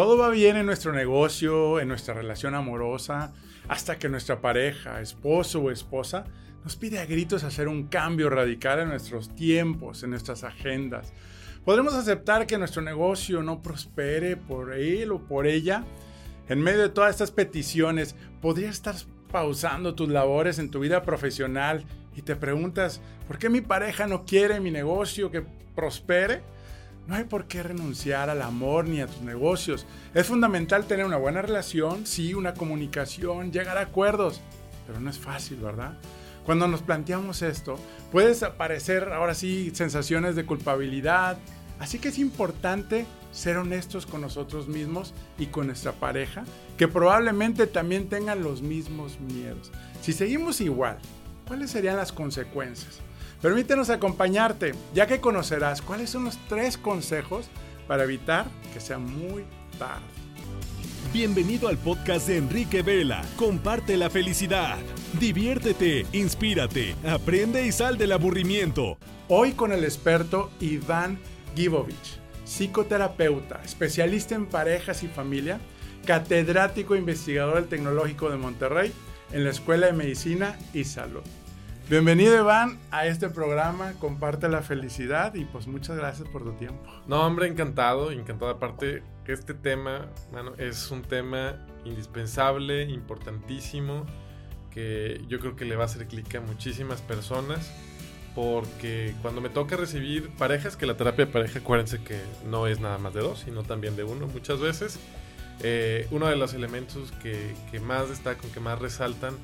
[0.00, 3.34] Todo va bien en nuestro negocio, en nuestra relación amorosa,
[3.68, 6.24] hasta que nuestra pareja, esposo o esposa,
[6.64, 11.12] nos pide a gritos hacer un cambio radical en nuestros tiempos, en nuestras agendas.
[11.66, 15.84] Podremos aceptar que nuestro negocio no prospere por él o por ella.
[16.48, 18.94] En medio de todas estas peticiones, podría estar
[19.30, 21.84] pausando tus labores en tu vida profesional
[22.16, 25.44] y te preguntas, ¿por qué mi pareja no quiere mi negocio que
[25.74, 26.40] prospere?
[27.10, 29.84] No hay por qué renunciar al amor ni a tus negocios.
[30.14, 34.40] Es fundamental tener una buena relación, sí, una comunicación, llegar a acuerdos,
[34.86, 35.94] pero no es fácil, ¿verdad?
[36.46, 37.80] Cuando nos planteamos esto,
[38.12, 41.36] puedes aparecer ahora sí sensaciones de culpabilidad,
[41.80, 46.44] así que es importante ser honestos con nosotros mismos y con nuestra pareja,
[46.78, 49.72] que probablemente también tengan los mismos miedos.
[50.00, 50.98] Si seguimos igual,
[51.48, 53.00] ¿cuáles serían las consecuencias?
[53.40, 57.48] Permítenos acompañarte, ya que conocerás cuáles son los tres consejos
[57.88, 59.44] para evitar que sea muy
[59.78, 60.04] tarde.
[61.10, 63.22] Bienvenido al podcast de Enrique Vela.
[63.36, 64.76] Comparte la felicidad.
[65.18, 68.98] Diviértete, inspírate, aprende y sal del aburrimiento.
[69.28, 71.18] Hoy con el experto Iván
[71.56, 75.58] Givovich, psicoterapeuta, especialista en parejas y familia,
[76.04, 78.92] catedrático e investigador del Tecnológico de Monterrey
[79.32, 81.22] en la Escuela de Medicina y Salud.
[81.90, 86.88] Bienvenido Iván a este programa, comparte la felicidad y pues muchas gracias por tu tiempo.
[87.08, 88.48] No, hombre, encantado, encantado.
[88.52, 90.06] Aparte, este tema,
[90.56, 94.06] es un tema indispensable, importantísimo,
[94.70, 97.72] que yo creo que le va a hacer clic a muchísimas personas,
[98.36, 102.78] porque cuando me toca recibir parejas, que la terapia de pareja, acuérdense que no es
[102.78, 105.00] nada más de dos, sino también de uno muchas veces,
[105.64, 109.34] eh, uno de los elementos que, que más destacan, que más resaltan,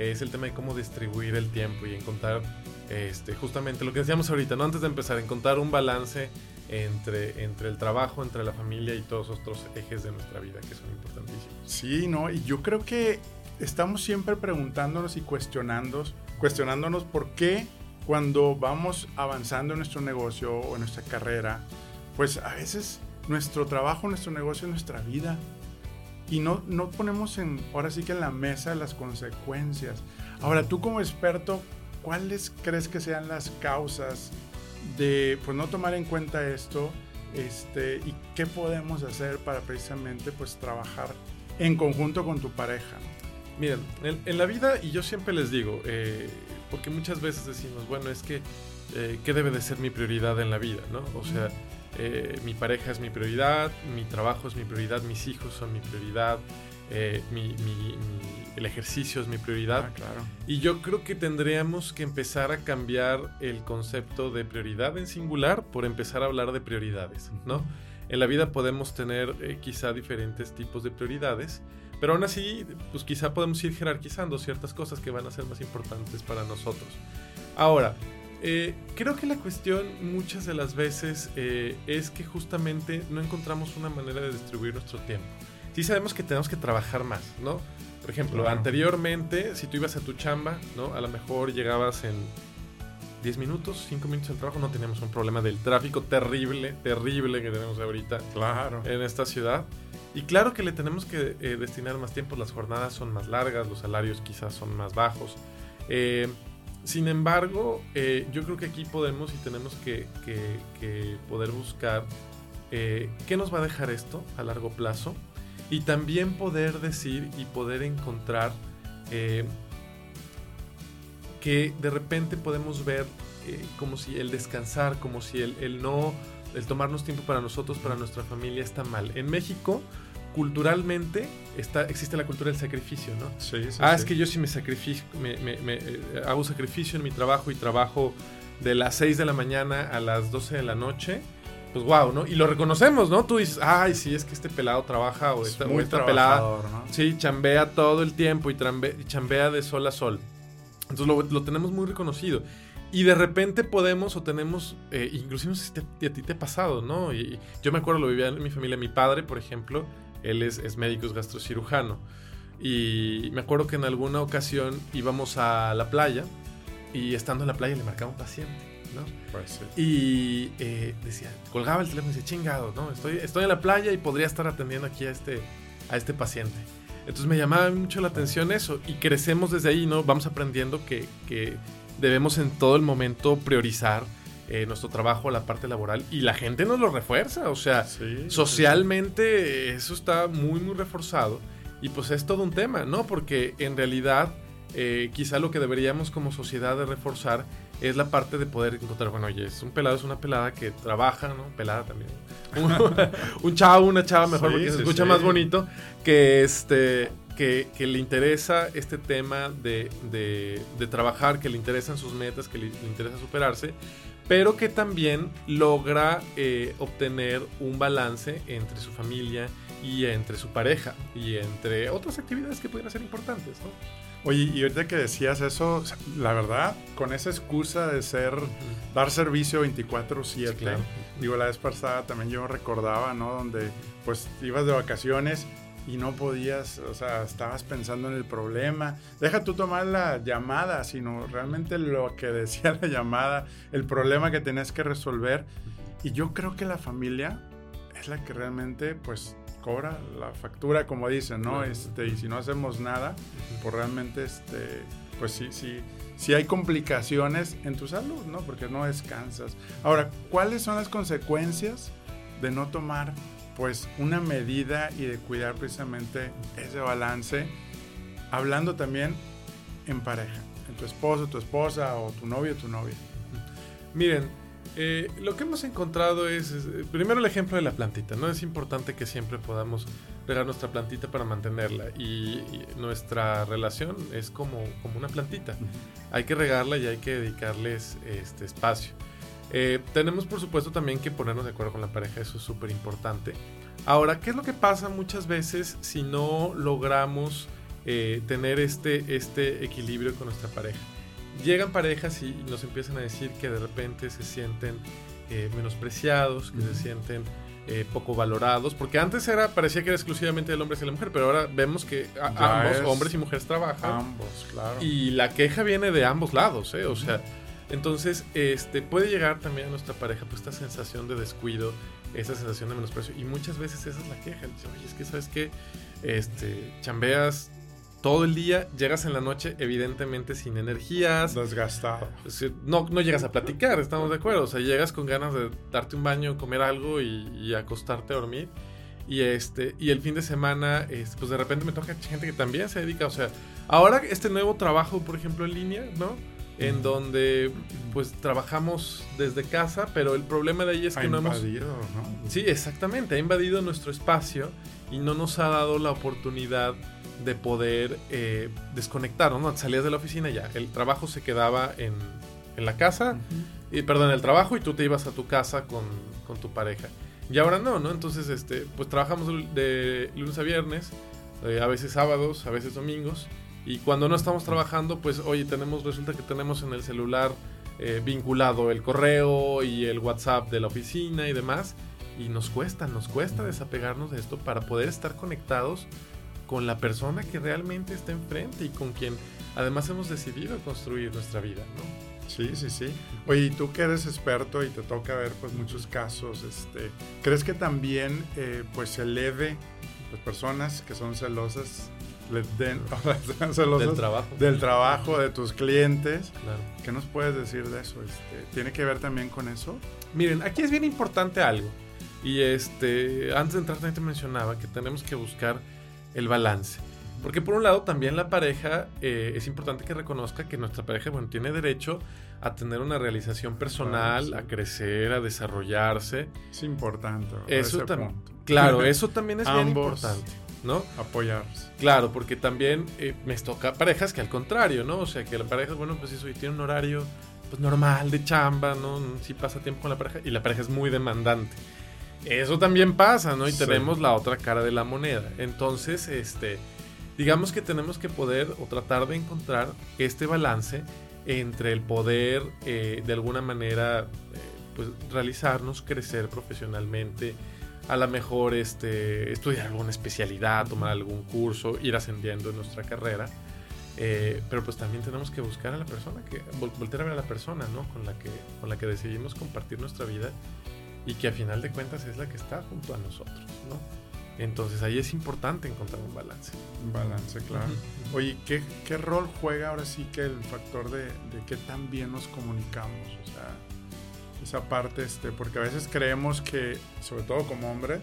[0.00, 2.42] es el tema de cómo distribuir el tiempo y encontrar
[2.88, 4.64] este, justamente lo que decíamos ahorita, ¿no?
[4.64, 6.30] Antes de empezar, encontrar un balance
[6.68, 10.74] entre, entre el trabajo, entre la familia y todos otros ejes de nuestra vida que
[10.74, 11.54] son importantísimos.
[11.66, 12.30] Sí, ¿no?
[12.30, 13.20] Y yo creo que
[13.58, 17.66] estamos siempre preguntándonos y cuestionándonos, cuestionándonos por qué
[18.06, 21.60] cuando vamos avanzando en nuestro negocio o en nuestra carrera,
[22.16, 25.38] pues a veces nuestro trabajo, nuestro negocio es nuestra vida
[26.30, 30.02] y no, no ponemos en, ahora sí que en la mesa las consecuencias.
[30.40, 31.60] Ahora, tú como experto,
[32.02, 34.30] ¿cuáles crees que sean las causas
[34.96, 36.90] de pues, no tomar en cuenta esto?
[37.34, 41.08] Este, ¿Y qué podemos hacer para precisamente pues, trabajar
[41.58, 42.96] en conjunto con tu pareja?
[43.58, 46.30] Miren, en, la vida, y yo siempre les digo, eh,
[46.70, 48.40] porque muchas veces decimos, bueno, es que,
[48.94, 50.80] eh, ¿qué debe de ser mi prioridad en la vida?
[50.90, 51.02] ¿no?
[51.18, 51.48] O sea,
[52.02, 55.80] eh, mi pareja es mi prioridad, mi trabajo es mi prioridad, mis hijos son mi
[55.80, 56.38] prioridad,
[56.90, 57.22] eh,
[58.56, 59.90] el ejercicio es mi prioridad.
[59.90, 60.22] Ah, claro.
[60.46, 65.62] Y yo creo que tendríamos que empezar a cambiar el concepto de prioridad en singular
[65.62, 67.66] por empezar a hablar de prioridades, ¿no?
[68.08, 71.60] En la vida podemos tener eh, quizá diferentes tipos de prioridades,
[72.00, 75.60] pero aún así, pues quizá podemos ir jerarquizando ciertas cosas que van a ser más
[75.60, 76.88] importantes para nosotros.
[77.56, 77.94] Ahora,
[78.42, 83.76] eh, creo que la cuestión muchas de las veces eh, es que justamente no encontramos
[83.76, 85.26] una manera de distribuir nuestro tiempo.
[85.74, 87.60] Sí sabemos que tenemos que trabajar más, ¿no?
[88.00, 90.94] Por ejemplo, anteriormente, si tú ibas a tu chamba, ¿no?
[90.94, 92.14] A lo mejor llegabas en
[93.22, 97.50] 10 minutos, 5 minutos de trabajo, no teníamos un problema del tráfico terrible, terrible que
[97.50, 98.82] tenemos ahorita claro.
[98.84, 99.66] en esta ciudad.
[100.14, 103.68] Y claro que le tenemos que eh, destinar más tiempo, las jornadas son más largas,
[103.68, 105.36] los salarios quizás son más bajos.
[105.88, 106.28] Eh,
[106.84, 110.06] sin embargo, eh, yo creo que aquí podemos y tenemos que,
[111.28, 112.06] poder buscar
[112.70, 115.14] eh, qué nos va a dejar esto a largo plazo
[115.68, 118.52] y también poder decir y poder encontrar
[119.10, 119.44] eh,
[121.40, 123.06] que de repente podemos ver
[123.78, 126.14] como si el descansar, como si el, el no,
[126.54, 129.10] el tomarnos tiempo para nosotros, para nuestra familia está mal.
[129.16, 129.82] En México,
[130.34, 133.26] culturalmente está, existe la cultura del sacrificio, ¿no?
[133.38, 137.10] Sí, sí, ah, es que yo sí me sacrificio, me, eh, hago sacrificio en mi
[137.10, 138.14] trabajo y trabajo
[138.60, 141.20] de las 6 de la mañana a las 12 de la noche.
[141.72, 142.26] Pues wow, ¿no?
[142.26, 143.24] Y lo reconocemos, ¿no?
[143.26, 145.66] Tú dices, ay, sí, es que este pelado trabaja o esta,
[146.04, 146.40] pelada.
[146.40, 146.84] ¿no?
[146.90, 148.56] Sí, chambea todo el tiempo y,
[149.06, 150.18] chambea de sol a sol.
[150.90, 152.42] Entonces lo, tenemos muy reconocido.
[152.90, 157.14] Y de repente podemos o tenemos, eh, inclusive si a ti te ha pasado, ¿no?
[157.14, 159.86] Y, yo me acuerdo, lo vivía en mi familia, mi padre, por ejemplo,
[160.22, 161.98] él es, médico, es gastrocirujano.
[162.60, 166.24] Y me acuerdo que en alguna ocasión íbamos a la playa
[166.92, 168.52] y estando en la playa le marcaba un paciente,
[168.94, 169.02] ¿no?
[169.32, 172.90] Pues y eh, decía, colgaba el teléfono y decía, chingado, ¿no?
[172.90, 175.40] Estoy, estoy en la playa y podría estar atendiendo aquí a este,
[175.88, 176.56] a este paciente.
[177.00, 180.04] Entonces me llamaba mucho la atención eso y crecemos desde ahí, ¿no?
[180.04, 181.56] Vamos aprendiendo que, que
[181.98, 184.04] debemos en todo el momento priorizar
[184.50, 188.26] eh, nuestro trabajo, la parte laboral, y la gente nos lo refuerza, o sea, Sí,
[188.28, 191.40] socialmente eso está muy, muy reforzado,
[191.80, 193.06] y pues es todo un tema, ¿no?
[193.06, 194.34] Porque en realidad
[194.74, 197.44] eh, quizá lo que deberíamos como sociedad de reforzar
[197.80, 200.70] es la parte de poder encontrar, bueno, oye, es un pelado, es una pelada que
[200.70, 201.44] trabaja, ¿no?
[201.56, 202.10] Pelada también.
[202.56, 202.72] Un,
[203.42, 205.66] un chavo, una chava mejor Sí, porque se escucha más bonito,
[206.04, 207.10] que este...
[207.36, 212.48] Que, que le interesa este tema de, de- de trabajar, que le interesan sus metas,
[212.48, 213.72] que le, le interesa superarse,
[214.30, 219.48] pero que también logra eh, obtener un balance entre su familia
[219.82, 223.72] y entre su pareja y entre otras actividades que pudieran ser importantes, ¿no?
[224.22, 225.82] Oye, y ahorita que decías eso,
[226.16, 228.34] la verdad, con esa excusa de ser,
[228.94, 230.22] dar servicio 24/7,
[230.52, 230.78] Sí, claro.
[231.20, 233.32] digo, la vez pasada también yo recordaba, ¿no?
[233.32, 233.68] Donde
[234.04, 235.44] pues ibas de vacaciones
[235.86, 238.96] y no podías, o sea, estabas pensando en el problema.
[239.20, 244.40] Deja tú tomar la llamada, sino realmente lo que decía la llamada, el problema que
[244.40, 245.44] tenías que resolver.
[246.02, 247.40] Y yo creo que la familia
[247.98, 251.64] es la que realmente, pues, cobra la factura, como dicen, ¿no?
[251.64, 253.14] Este, y si no hacemos nada,
[253.62, 254.82] pues realmente, este,
[255.18, 255.80] pues sí, sí,
[256.16, 258.38] sí hay complicaciones en tu salud, ¿no?
[258.38, 259.56] Porque no descansas.
[259.84, 261.90] Ahora, ¿cuáles son las consecuencias
[262.40, 263.12] de no tomar,
[263.60, 267.46] pues, una medida y de cuidar precisamente ese balance?
[268.30, 269.14] Hablando también
[269.86, 272.94] en pareja, en tu esposo, tu esposa o tu novio, tu novia.
[273.92, 274.30] Miren,
[274.76, 278.30] eh, lo que hemos encontrado es, es, eh, primero el ejemplo de la plantita, ¿no?
[278.30, 279.86] Es importante que siempre podamos
[280.26, 285.54] regar nuestra plantita para mantenerla y, y nuestra relación es como, como una plantita.
[286.12, 288.94] Hay que regarla y hay que dedicarles este espacio.
[289.52, 292.70] Eh, tenemos por supuesto también que ponernos de acuerdo con la pareja, eso es súper
[292.70, 293.32] importante.
[293.86, 297.48] Ahora, ¿qué es lo que pasa muchas veces si no logramos
[297.86, 300.78] eh, tener este, este equilibrio con nuestra pareja?
[301.44, 304.76] Llegan parejas y nos empiezan a decir que de repente se sienten
[305.30, 307.22] eh, menospreciados, que se sienten
[307.66, 311.10] eh, poco valorados, porque antes era parecía que era exclusivamente del hombre hacia la mujer,
[311.12, 314.82] pero ahora vemos que a- ambos, es hombres y mujeres, trabajan Ambos, claro.
[314.82, 316.84] y la queja viene de ambos lados, ¿eh?
[316.84, 317.22] O sea,
[317.70, 321.72] entonces este, puede llegar también a nuestra pareja pues, esta sensación de descuido,
[322.14, 323.14] esa sensación de menosprecio.
[323.18, 324.46] Y muchas veces esa es la queja.
[324.46, 325.50] Dice, Oye, es que sabes que
[326.02, 327.50] este, chambeas
[328.02, 331.34] todo el día, llegas en la noche evidentemente sin energías.
[331.34, 332.08] Desgastado.
[332.64, 334.44] No, no llegas a platicar, estamos de acuerdo.
[334.44, 338.16] O sea, llegas con ganas de darte un baño, comer algo y, y acostarte a
[338.16, 338.48] dormir.
[339.06, 342.32] Y este, y el fin de semana, este, pues de repente me toca gente que
[342.32, 343.06] también se dedica.
[343.06, 343.28] O sea,
[343.68, 346.16] ahora este nuevo trabajo, por ejemplo, en línea, ¿no?
[346.60, 347.50] En donde
[347.92, 351.36] pues trabajamos desde casa, pero el problema de ahí es Ha que no hemos.
[351.38, 352.30] invadido, ¿no?
[352.30, 353.14] Sí, exactamente.
[353.14, 354.50] Ha invadido nuestro espacio
[354.92, 356.74] y no nos ha dado la oportunidad
[357.24, 359.40] de poder eh, desconectarnos.
[359.42, 359.56] ¿no?
[359.56, 360.50] Salías de la oficina y ya.
[360.54, 361.94] El trabajo se quedaba en,
[362.56, 363.16] en la casa,
[363.72, 365.84] y, perdón, el trabajo y tú te ibas a tu casa con,
[366.26, 366.88] con tu pareja.
[367.30, 367.90] Y ahora no, ¿no?
[367.90, 370.90] Entonces, este, pues trabajamos de lunes a viernes,
[371.44, 373.28] eh, a veces sábados, a veces domingos.
[373.66, 377.32] Y cuando no estamos trabajando, pues oye, tenemos, resulta que tenemos en el celular
[377.78, 381.74] eh, vinculado el correo y el WhatsApp de la oficina y demás.
[382.18, 385.86] Y nos cuesta, nos cuesta desapegarnos de esto para poder estar conectados
[386.46, 389.16] con la persona que realmente está enfrente y con quien
[389.56, 392.10] además hemos decidido construir nuestra vida, ¿no?
[392.28, 392.86] Sí, sí, sí.
[393.26, 396.90] Oye, tú que eres experto y te toca ver pues muchos casos, este,
[397.22, 399.56] ¿crees que también eh, pues se eleve
[400.12, 401.90] las personas que son celosas,
[402.32, 402.80] le den,
[403.38, 404.28] sean celosas Del trabajo.
[404.38, 406.32] del trabajo de tus clientes?
[406.42, 406.58] Claro.
[406.84, 408.02] ¿Qué nos puedes decir de eso?
[408.02, 409.78] Este, ¿Tiene que ver también con eso?
[410.14, 411.68] Miren, aquí es bien importante algo.
[412.22, 415.58] Y este, antes de entrar también te mencionaba que tenemos que buscar
[416.14, 416.80] el balance.
[417.22, 421.10] Porque por un lado también la pareja, eh, es importante que reconozca que nuestra pareja,
[421.10, 421.98] bueno, tiene derecho
[422.40, 424.44] a tener una realización personal, Claro, sí.
[424.44, 426.28] a crecer, a desarrollarse.
[426.50, 427.34] Es importante.
[427.46, 428.14] Eso también.
[428.46, 430.30] Claro, eso también es bien importante,
[430.64, 430.84] ¿no?
[430.98, 431.68] Apoyarse.
[431.78, 434.98] Claro, porque también eh, me toca parejas que al contrario, ¿no?
[434.98, 437.04] O sea, que la pareja, bueno, pues eso, y tiene un horario
[437.48, 439.00] pues normal de chamba, ¿no?
[439.22, 441.54] Sí pasa tiempo con la pareja y la pareja es muy demandante.
[442.26, 443.48] Eso también pasa, ¿no?
[443.48, 443.58] Y Sí.
[443.64, 445.28] tenemos la otra cara de la moneda.
[445.38, 446.58] Entonces, este,
[447.16, 450.82] digamos que tenemos que poder o tratar de encontrar este balance
[451.26, 454.06] entre el poder eh, de alguna manera eh,
[454.76, 457.34] pues realizarnos, crecer profesionalmente,
[457.92, 463.26] a lo mejor este, estudiar alguna especialidad, tomar algún curso, ir ascendiendo en nuestra carrera.
[463.96, 467.12] Eh, pero pues también tenemos que buscar a la persona, que vol- voltear a ver
[467.12, 467.86] a la persona, ¿no?
[467.92, 468.30] Con la que,
[468.60, 470.30] con la que decidimos compartir nuestra vida
[471.04, 473.78] y que a final de cuentas es la que está junto a nosotros, ¿no?
[474.38, 476.52] Entonces ahí es importante encontrar un balance.
[476.82, 477.66] Un balance, claro.
[478.14, 482.10] Oye, ¿qué, ¿qué rol juega ahora sí que el factor de, de qué tan bien
[482.12, 483.06] nos comunicamos?
[483.22, 483.50] O sea,
[484.50, 488.00] esa parte, este, porque a veces creemos que, sobre todo como hombres,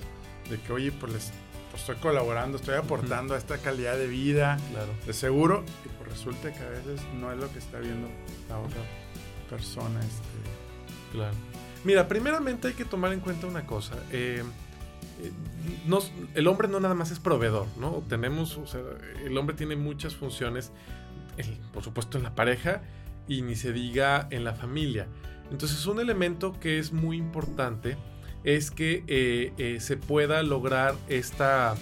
[0.49, 1.31] de que, oye, pues les
[1.71, 4.93] pues estoy colaborando, estoy aportando a esta calidad de vida, Claro.
[5.05, 8.07] de seguro, y pues resulta que a veces no es lo que está viendo
[8.47, 8.79] la otra
[9.49, 9.99] persona.
[9.99, 11.35] Este, Claro.
[11.83, 13.95] Mira, primeramente hay que tomar en cuenta una cosa.
[14.11, 14.41] eh,
[15.21, 15.31] eh,
[15.85, 18.03] nos- el hombre no nada más es proveedor, ¿no?
[18.07, 18.81] Tenemos, o sea,
[19.25, 20.71] el hombre tiene muchas funciones,
[21.37, 22.81] el- por supuesto en la pareja
[23.27, 25.07] y ni se diga en la familia.
[25.51, 27.97] Entonces un elemento que es muy importante
[28.43, 31.75] es que eh, eh, se pueda lograr esta,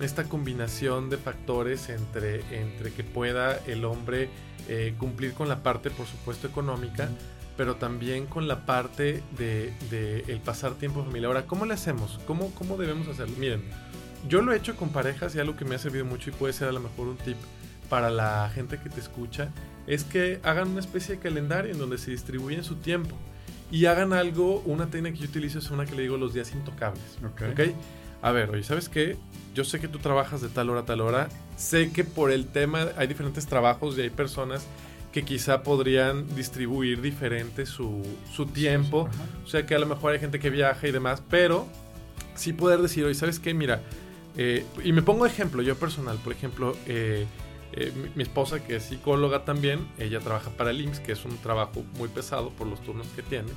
[0.00, 4.28] esta combinación de factores entre, entre que pueda el hombre
[4.68, 7.08] eh, cumplir con la parte, por supuesto, económica,
[7.56, 11.28] pero también con la parte de, de el pasar tiempo en familia.
[11.28, 12.20] Ahora, ¿cómo le hacemos?
[12.26, 13.34] ¿Cómo, ¿Cómo debemos hacerlo?
[13.38, 13.62] Miren,
[14.28, 16.52] yo lo he hecho con parejas y algo que me ha servido mucho y puede
[16.52, 17.36] ser a lo mejor un tip
[17.88, 19.50] para la gente que te escucha,
[19.86, 23.16] es que hagan una especie de calendario en donde se distribuyen su tiempo
[23.70, 26.52] y hagan algo, una técnica que yo utilizo es una que le digo los días
[26.52, 27.18] intocables.
[27.24, 27.42] Ok.
[27.52, 27.60] ¿Ok?
[28.22, 29.16] A ver, oye, ¿sabes qué?
[29.54, 31.28] Yo sé que tú trabajas de tal hora a tal hora.
[31.56, 34.66] Sé que por el tema hay diferentes trabajos y hay personas
[35.12, 38.02] que quizá podrían distribuir diferente su,
[38.32, 39.08] su tiempo.
[39.08, 39.24] Ajá.
[39.44, 41.66] O sea que a lo mejor hay gente que viaja y demás, pero
[42.34, 43.54] sí poder decir, oye, ¿sabes qué?
[43.54, 43.82] Mira,
[44.36, 47.26] eh, y me pongo ejemplo, yo personal, por ejemplo, eh,
[47.72, 51.24] eh, mi, mi esposa que es psicóloga también, ella trabaja para el IMSS, que es
[51.24, 53.50] un trabajo muy pesado por los turnos que tiene,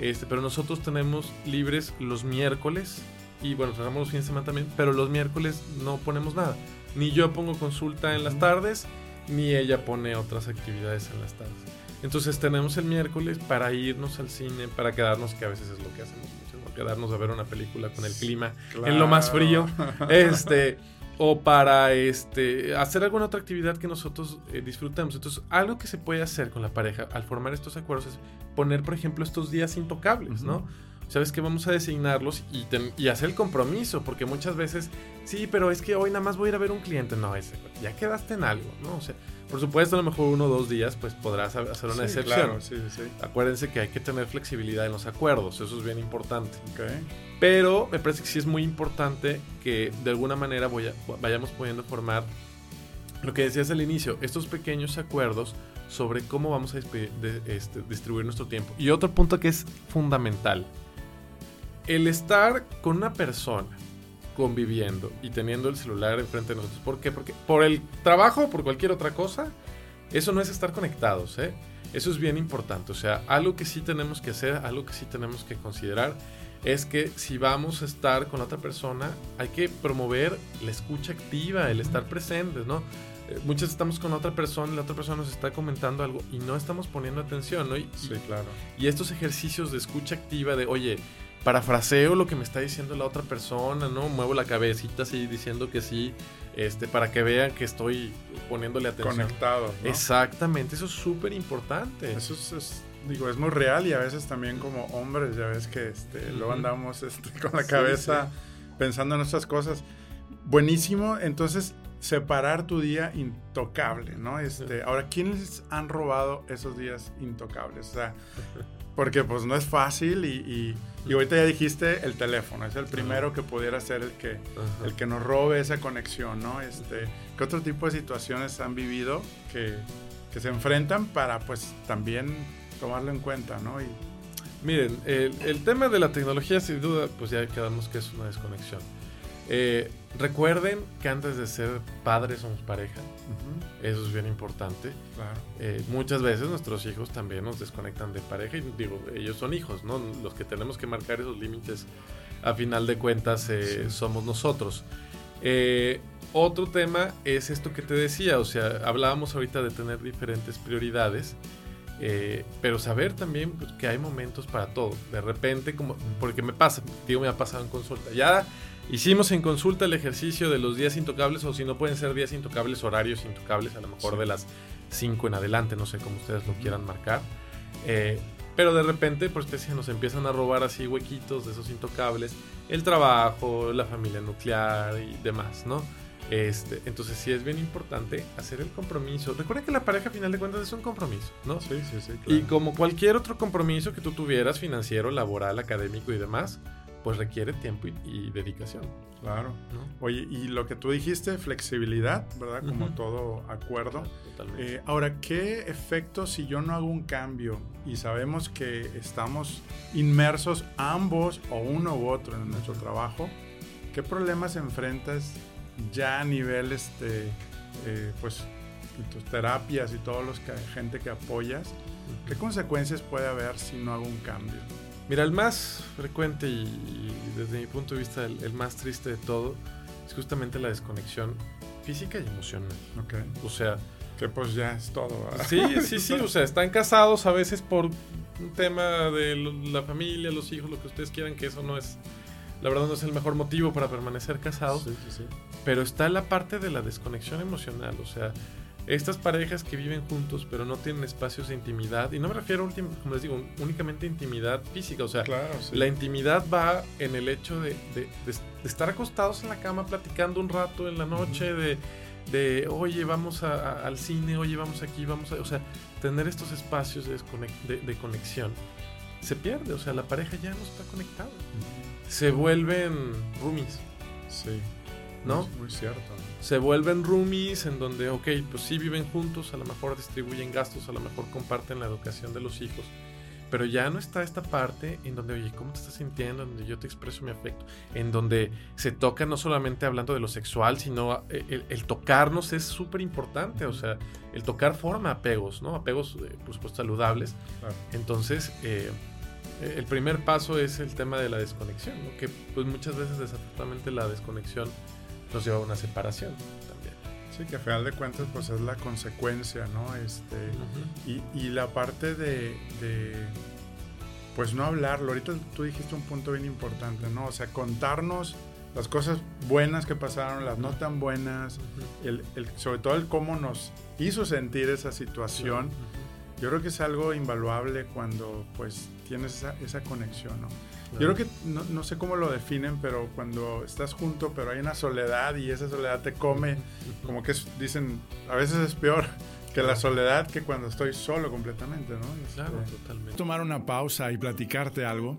[0.00, 3.02] este, pero nosotros tenemos libres los miércoles
[3.42, 6.56] y bueno, trabajamos los fines de semana también, pero los miércoles no ponemos nada.
[6.94, 8.86] Ni yo pongo consulta en las tardes,
[9.28, 11.54] ni ella pone otras actividades en las tardes.
[12.02, 15.92] Entonces tenemos el miércoles para irnos al cine, para quedarnos, que a veces es lo
[15.94, 16.74] que hacemos mucho, ¿no?
[16.74, 18.52] quedarnos a ver una película con el clima
[18.84, 19.66] en lo más frío.
[20.08, 20.78] Este,
[21.18, 25.14] o para este, hacer alguna otra actividad que nosotros eh, disfrutemos.
[25.14, 28.18] Entonces, algo que se puede hacer con la pareja al formar estos acuerdos es
[28.54, 30.66] poner, por ejemplo, estos días intocables, ¿no?
[31.08, 34.90] Sabes que vamos a designarlos y, ten- y hacer el compromiso, porque muchas veces,
[35.24, 37.16] sí, pero es que hoy nada más voy a ir a ver un cliente.
[37.16, 38.96] No, ese, ya quedaste en algo, ¿no?
[38.96, 39.14] O sea,
[39.50, 42.18] por supuesto, a lo mejor uno o dos días, pues podrás ha- hacer una Sí,
[42.18, 42.24] excepción.
[42.46, 43.02] Claro, sí, sí.
[43.22, 46.58] Acuérdense que hay que tener flexibilidad en los acuerdos, eso es bien importante.
[46.74, 46.90] Ok.
[47.40, 51.48] Pero me parece que sí es muy importante que de alguna manera voy a- vayamos
[51.50, 52.24] pudiendo formar
[53.22, 55.54] lo que decías al inicio, estos pequeños acuerdos
[55.88, 58.74] sobre cómo vamos a de- este, distribuir nuestro tiempo.
[58.78, 60.66] Y otro punto que es fundamental,
[61.88, 63.68] el estar con una persona
[64.36, 66.80] conviviendo y teniendo el celular enfrente de nosotros.
[66.84, 67.10] ¿Por qué?
[67.10, 69.48] Porque por el trabajo o por cualquier otra cosa,
[70.12, 71.52] eso no es estar conectados, ¿eh?
[71.92, 72.92] Eso es bien importante.
[72.92, 76.14] O sea, algo que sí tenemos que hacer, algo que sí tenemos que considerar,
[76.64, 81.70] es que si vamos a estar con otra persona, hay que promover la escucha activa,
[81.70, 82.82] el estar presentes, ¿no?
[83.30, 86.38] Eh, Muchas estamos con otra persona y la otra persona nos está comentando algo y
[86.38, 87.76] no estamos poniendo atención, ¿no?
[87.76, 88.44] Y, Sí, claro.
[88.78, 90.98] y estos ejercicios de escucha activa de, oye,
[91.52, 94.10] parafraseo lo que me está diciendo la otra persona, ¿no?
[94.10, 96.12] Muevo la cabecita así diciendo que sí,
[96.54, 98.12] este, para que vean que estoy
[98.50, 99.16] poniéndole atención.
[99.16, 99.72] Conectados.
[99.82, 99.88] ¿no?
[99.88, 102.12] Exactamente, eso es súper importante.
[102.12, 105.68] Eso es, es- digo, es muy real y a veces también como hombres, ya ves
[105.68, 108.28] que este, luego andamos este, con la Sí, cabeza
[108.78, 109.82] pensando en estas cosas.
[110.44, 114.38] Buenísimo, entonces separar tu día intocable, ¿no?
[114.38, 117.88] Este, ahora, ¿quiénes han robado esos días intocables?
[117.88, 118.14] O sea,
[118.98, 120.74] porque pues no es fácil y, y,
[121.06, 124.86] y ahorita ya dijiste el teléfono, es el primero que pudiera ser el que, Ajá.
[124.86, 126.60] el que nos robe esa conexión, ¿no?
[126.60, 127.04] Este,
[127.36, 129.76] ¿Qué otro tipo de situaciones han vivido que,
[130.32, 132.34] que se enfrentan para pues también
[132.80, 133.80] tomarlo en cuenta, ¿no?
[133.80, 133.86] Y,
[134.64, 138.24] Miren, el, el tema de la tecnología, sin duda, pues ya quedamos que es una
[138.24, 138.80] desconexión.
[139.48, 143.00] Eh, recuerden que antes de ser padres somos pareja,
[143.82, 144.92] eso es bien importante.
[145.14, 145.40] claro.
[145.58, 149.84] Eh, muchas veces nuestros hijos también nos desconectan de pareja y digo, ellos son hijos,
[149.84, 150.00] ¿no?
[150.22, 151.86] Los que tenemos que marcar esos límites,
[152.42, 153.90] a final de cuentas, eh, Sí.
[153.90, 154.84] somos nosotros.
[155.42, 156.00] Eh,
[156.32, 161.36] otro tema es esto que te decía, o sea, hablábamos ahorita de tener diferentes prioridades,
[162.00, 164.94] eh, pero saber también pues, que hay momentos para todo.
[165.10, 168.10] De repente, como, porque me pasa, digo, me ha pasado en consulta.
[168.12, 168.46] Ya
[168.90, 172.32] hicimos en consulta el ejercicio de los días intocables, o si no pueden ser días
[172.32, 174.18] intocables, horarios intocables, a lo mejor Sí.
[174.20, 174.46] de las
[174.90, 177.20] 5 en adelante, no sé cómo ustedes lo quieran marcar.
[177.86, 178.18] Eh,
[178.56, 182.32] pero de repente, por especie, nos empiezan a robar así huequitos de esos intocables,
[182.68, 185.82] el trabajo, la familia nuclear y demás, ¿no?
[186.30, 189.32] Este, entonces sí es bien importante hacer el compromiso.
[189.38, 191.58] Recuerda que la pareja, a final de cuentas, es un compromiso, ¿no?
[191.60, 192.12] Sí, sí, sí.
[192.26, 196.58] Y como cualquier otro compromiso que tú tuvieras, financiero, laboral, académico y demás,
[197.04, 198.82] pues requiere tiempo y, y dedicación.
[199.20, 199.48] Claro.
[199.72, 199.84] ¿no?
[200.00, 202.62] Oye, y lo que tú dijiste, flexibilidad, ¿verdad?
[202.64, 202.94] Como Ujú.
[202.94, 204.04] todo acuerdo.
[204.36, 204.76] Totalmente.
[204.76, 209.60] Eh, ahora, ¿qué efecto si yo no hago un cambio y sabemos que estamos
[209.92, 213.28] inmersos ambos o uno u otro en nuestro trabajo?
[213.92, 215.32] ¿Qué problemas enfrentas
[215.92, 217.24] ya a nivel, este,
[217.86, 218.44] eh, pues,
[219.12, 221.74] tus terapias y todos los que gente que apoyas?
[222.26, 224.60] ¿Qué consecuencias puede haber si no hago un cambio?
[225.08, 229.16] Mira, el más frecuente y, desde mi punto de vista el, el más triste de
[229.16, 229.54] todo
[230.06, 231.34] es justamente la desconexión
[231.84, 232.68] física y emocional.
[233.02, 233.14] Ok.
[233.44, 233.76] O sea,
[234.18, 235.24] Que pues ya es todo.
[235.30, 235.46] ¿verdad?
[235.48, 240.30] sí, sí, sí, o sea, están casados a veces por un tema de la familia,
[240.30, 241.96] los hijos, lo que ustedes quieran, que eso no es,
[242.62, 245.24] la verdad no es el mejor motivo para permanecer casados, Sí, sí, sí.
[245.64, 248.32] pero está la parte de la desconexión emocional, o sea,
[248.88, 252.66] estas parejas que viven juntos pero no tienen espacios de intimidad, y no me refiero,
[252.68, 255.76] últim- como les digo, únicamente a intimidad física, o sea, Claro, sí.
[255.76, 259.86] la intimidad va en el hecho de, de- de- de estar acostados en la cama
[259.86, 261.76] platicando un rato en la noche, de,
[262.32, 265.36] de, oye, vamos a- a- al cine, oye, vamos aquí, vamos a...
[265.36, 265.60] O sea,
[266.02, 268.52] tener estos espacios de, desconec- de- de conexión
[269.20, 271.28] se pierde, o sea, la pareja ya no está conectada.
[272.08, 273.78] Se vuelven roomies,
[274.28, 274.60] Sí.
[275.28, 275.42] ¿No?
[275.42, 276.00] Muy, muy cierto.
[276.40, 280.88] Se vuelven roomies en donde, ok, pues sí viven juntos, a lo mejor distribuyen gastos,
[280.88, 282.84] a lo mejor comparten la educación de los hijos,
[283.50, 286.42] pero ya no está esta parte en donde, oye, ¿cómo te estás sintiendo?
[286.42, 290.20] En donde yo te expreso mi afecto, en donde se toca no solamente hablando de
[290.20, 293.98] lo sexual, sino eh, el, el tocarnos es súper importante, o sea,
[294.32, 295.74] el tocar forma apegos, ¿no?
[295.74, 297.34] Apegos, eh, por supuesto, saludables.
[297.60, 297.74] Claro.
[297.92, 298.90] Entonces, eh,
[299.60, 302.16] el primer paso es el tema de la desconexión, ¿no?
[302.16, 304.68] que pues muchas veces desafortunadamente la desconexión
[305.32, 306.32] nos lleva a una separación
[306.68, 306.94] también.
[307.36, 309.94] Sí, que a final de cuentas pues es la consecuencia, ¿no?
[309.96, 310.36] Este,
[311.06, 313.14] y, y la parte de, de,
[314.36, 315.08] pues no hablarlo.
[315.08, 317.26] Ahorita tú dijiste un punto bien importante, ¿no?
[317.26, 318.34] O sea, contarnos
[318.74, 319.18] las cosas
[319.48, 321.58] buenas que pasaron, las no tan buenas,
[322.04, 325.70] el, el- sobre todo el cómo nos hizo sentir esa situación.
[326.40, 330.48] Yo creo que es algo invaluable cuando pues tienes esa, esa conexión, ¿no?
[330.92, 334.58] Yo creo que no, no sé cómo lo definen, pero cuando estás junto, pero hay
[334.58, 336.56] una soledad y esa soledad te come,
[337.04, 339.04] como que es- dicen, a veces es peor
[339.52, 342.06] que la soledad que cuando estoy solo completamente, ¿no?
[342.22, 343.12] Este, Claro, totalmente.
[343.16, 345.18] tomar una pausa y platicarte algo.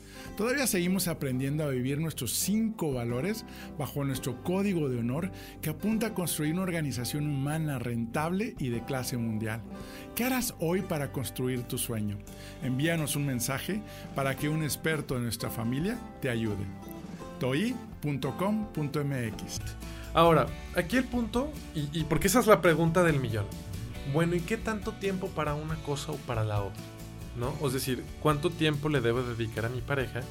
[0.35, 3.45] Todavía seguimos aprendiendo a vivir nuestros cinco valores
[3.77, 8.83] bajo nuestro código de honor que apunta a construir una organización humana rentable y de
[8.83, 9.61] clase mundial.
[10.15, 12.17] ¿Qué harás hoy para construir tu sueño?
[12.63, 13.81] Envíanos un mensaje
[14.15, 16.65] para que un experto de nuestra familia te ayude.
[17.39, 18.11] toi.com.mx
[20.13, 23.45] Ahora, aquí el punto, y, y porque esa es la pregunta del millón.
[24.13, 26.83] Bueno, ¿y qué tanto tiempo para una cosa o para la otra?
[27.37, 27.55] ¿No?
[27.65, 30.21] Es decir, ¿cuánto tiempo le debo dedicar a mi pareja?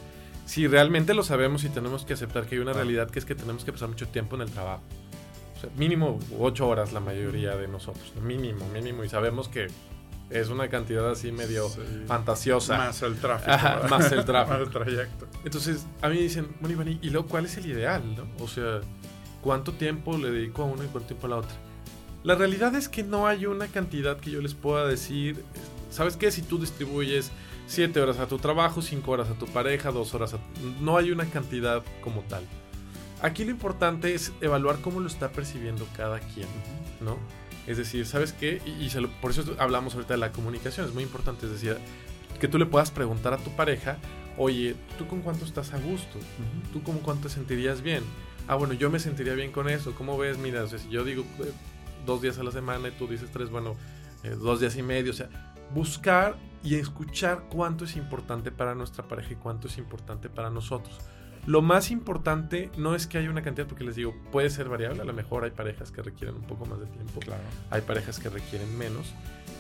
[0.46, 3.34] Si realmente lo sabemos y tenemos que aceptar que hay una realidad que es que
[3.34, 4.82] tenemos que pasar mucho tiempo en el trabajo.
[5.56, 8.12] O sea, mínimo ocho horas la mayoría de nosotros.
[8.16, 8.22] ¿no?
[8.22, 9.04] Mínimo, mínimo.
[9.04, 9.68] Y sabemos que
[10.30, 11.80] es una cantidad así medio Sí.
[12.06, 12.76] fantasiosa.
[12.78, 13.50] Más el tráfico.
[13.52, 14.58] Ajá, más el tráfico.
[14.58, 15.26] Más el trayecto.
[15.44, 18.02] Entonces, a mí dicen, bueno, Iván, ¿y luego cuál es el ideal?
[18.16, 18.26] no?
[18.44, 18.80] O sea,
[19.42, 21.52] ¿cuánto tiempo le dedico a uno y cuánto tiempo a la otra?
[22.24, 25.42] La realidad es que no hay una cantidad que yo les pueda decir.
[25.90, 26.30] ¿Sabes qué?
[26.30, 27.30] Si tú distribuyes
[27.66, 30.38] 7 horas a tu trabajo, 5 horas a tu pareja, 2 horas a...
[30.80, 32.44] No hay una cantidad como tal.
[33.22, 36.48] Aquí lo importante es evaluar cómo lo está percibiendo cada quien,
[37.00, 37.18] ¿no?
[37.66, 38.62] Es decir, ¿sabes qué?
[38.64, 41.44] Y, y se lo- por eso hablamos ahorita de la comunicación, es muy importante.
[41.46, 41.76] Es decir,
[42.40, 43.98] que tú le puedas preguntar a tu pareja,
[44.38, 46.18] oye, ¿tú con cuánto estás a gusto?
[46.72, 48.02] ¿Tú con cuánto te sentirías bien?
[48.48, 49.92] Ah, bueno, yo me sentiría bien con eso.
[49.94, 50.38] ¿Cómo ves?
[50.38, 51.52] Mira, o sea, si yo digo eh,
[52.06, 53.76] dos días a la semana y tú dices tres, bueno,
[54.24, 55.10] eh, dos días y medio.
[55.12, 55.28] O sea,
[55.74, 60.98] buscar y escuchar cuánto es importante para nuestra pareja y cuánto es importante para nosotros.
[61.46, 65.00] Lo más importante no es que haya una cantidad, porque les digo, puede ser variable.
[65.00, 67.42] A lo mejor hay parejas que requieren un poco más de tiempo Claro.
[67.70, 69.14] hay parejas que requieren menos,